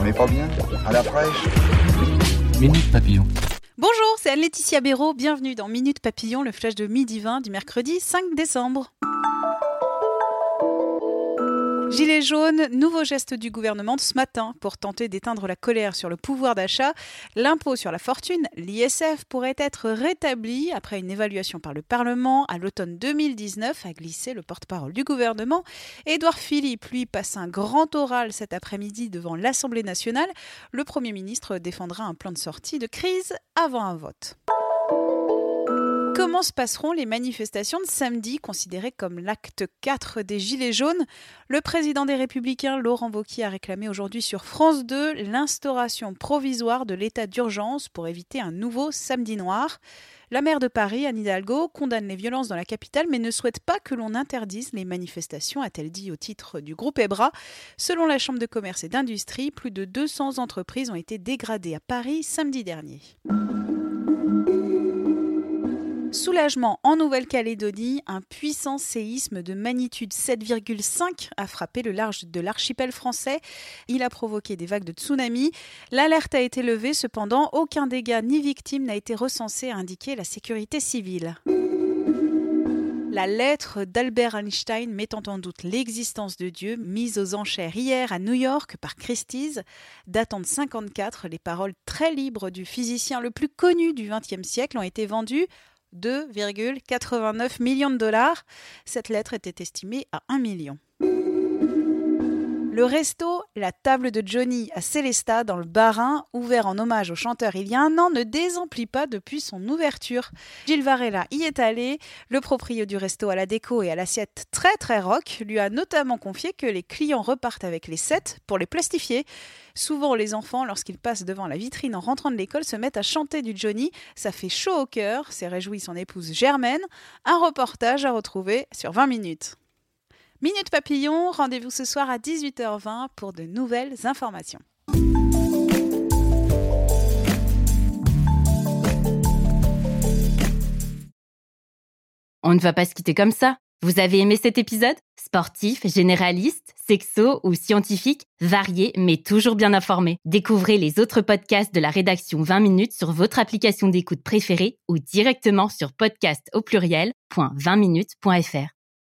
[0.00, 0.48] On n'est pas bien
[0.86, 1.44] À la fraîche
[2.60, 3.26] Minute Papillon.
[3.76, 5.14] Bonjour, c'est Anne-Laetitia Béraud.
[5.14, 8.92] Bienvenue dans Minute Papillon, le flash de midi 20 du mercredi 5 décembre.
[11.90, 16.10] Gilets jaunes, nouveau geste du gouvernement de ce matin pour tenter d'éteindre la colère sur
[16.10, 16.92] le pouvoir d'achat.
[17.34, 22.58] L'impôt sur la fortune, l'ISF, pourrait être rétabli après une évaluation par le Parlement à
[22.58, 25.64] l'automne 2019, a glissé le porte-parole du gouvernement.
[26.04, 30.28] Édouard Philippe, lui, passe un grand oral cet après-midi devant l'Assemblée nationale.
[30.72, 34.36] Le Premier ministre défendra un plan de sortie de crise avant un vote.
[36.18, 41.06] Comment se passeront les manifestations de samedi, considérées comme l'acte 4 des Gilets jaunes?
[41.46, 46.94] Le président des Républicains, Laurent Wauquiez, a réclamé aujourd'hui sur France 2 l'instauration provisoire de
[46.94, 49.78] l'état d'urgence pour éviter un nouveau samedi noir.
[50.32, 53.60] La maire de Paris, Anne Hidalgo, condamne les violences dans la capitale, mais ne souhaite
[53.60, 57.30] pas que l'on interdise les manifestations, a-t-elle dit au titre du groupe EBRA.
[57.76, 61.80] Selon la Chambre de commerce et d'industrie, plus de 200 entreprises ont été dégradées à
[61.80, 63.02] Paris samedi dernier.
[66.12, 72.92] Soulagement en Nouvelle-Calédonie, un puissant séisme de magnitude 7,5 a frappé le large de l'archipel
[72.92, 73.40] français.
[73.88, 75.50] Il a provoqué des vagues de tsunami.
[75.90, 80.24] L'alerte a été levée, cependant, aucun dégât ni victime n'a été recensé, a indiqué la
[80.24, 81.36] sécurité civile.
[83.10, 88.18] La lettre d'Albert Einstein mettant en doute l'existence de Dieu, mise aux enchères hier à
[88.18, 89.60] New York par Christie's,
[90.06, 94.78] datant de 54, les paroles très libres du physicien le plus connu du XXe siècle
[94.78, 95.46] ont été vendues
[95.96, 98.44] 2,89 millions de dollars.
[98.84, 100.78] Cette lettre était estimée à 1 million.
[102.78, 107.16] Le resto La Table de Johnny à Célestat dans le Bas-Rhin, ouvert en hommage au
[107.16, 110.30] chanteur il y a un an, ne désemplit pas depuis son ouverture.
[110.64, 111.98] Gilles Varela y est allé.
[112.28, 115.70] Le proprio du resto à la déco et à l'assiette très très rock lui a
[115.70, 119.24] notamment confié que les clients repartent avec les sets pour les plastifier.
[119.74, 123.02] Souvent, les enfants, lorsqu'ils passent devant la vitrine en rentrant de l'école, se mettent à
[123.02, 123.90] chanter du Johnny.
[124.14, 126.82] Ça fait chaud au cœur, s'est réjouie son épouse Germaine.
[127.24, 129.56] Un reportage à retrouver sur 20 minutes.
[130.40, 134.60] Minute Papillon, rendez-vous ce soir à 18h20 pour de nouvelles informations.
[142.44, 143.56] On ne va pas se quitter comme ça.
[143.82, 144.94] Vous avez aimé cet épisode?
[145.20, 150.18] Sportif, généraliste, sexo ou scientifique, varié mais toujours bien informé.
[150.24, 155.00] Découvrez les autres podcasts de la rédaction 20 minutes sur votre application d'écoute préférée ou
[155.00, 158.77] directement sur podcast au pluriel.20minutes.fr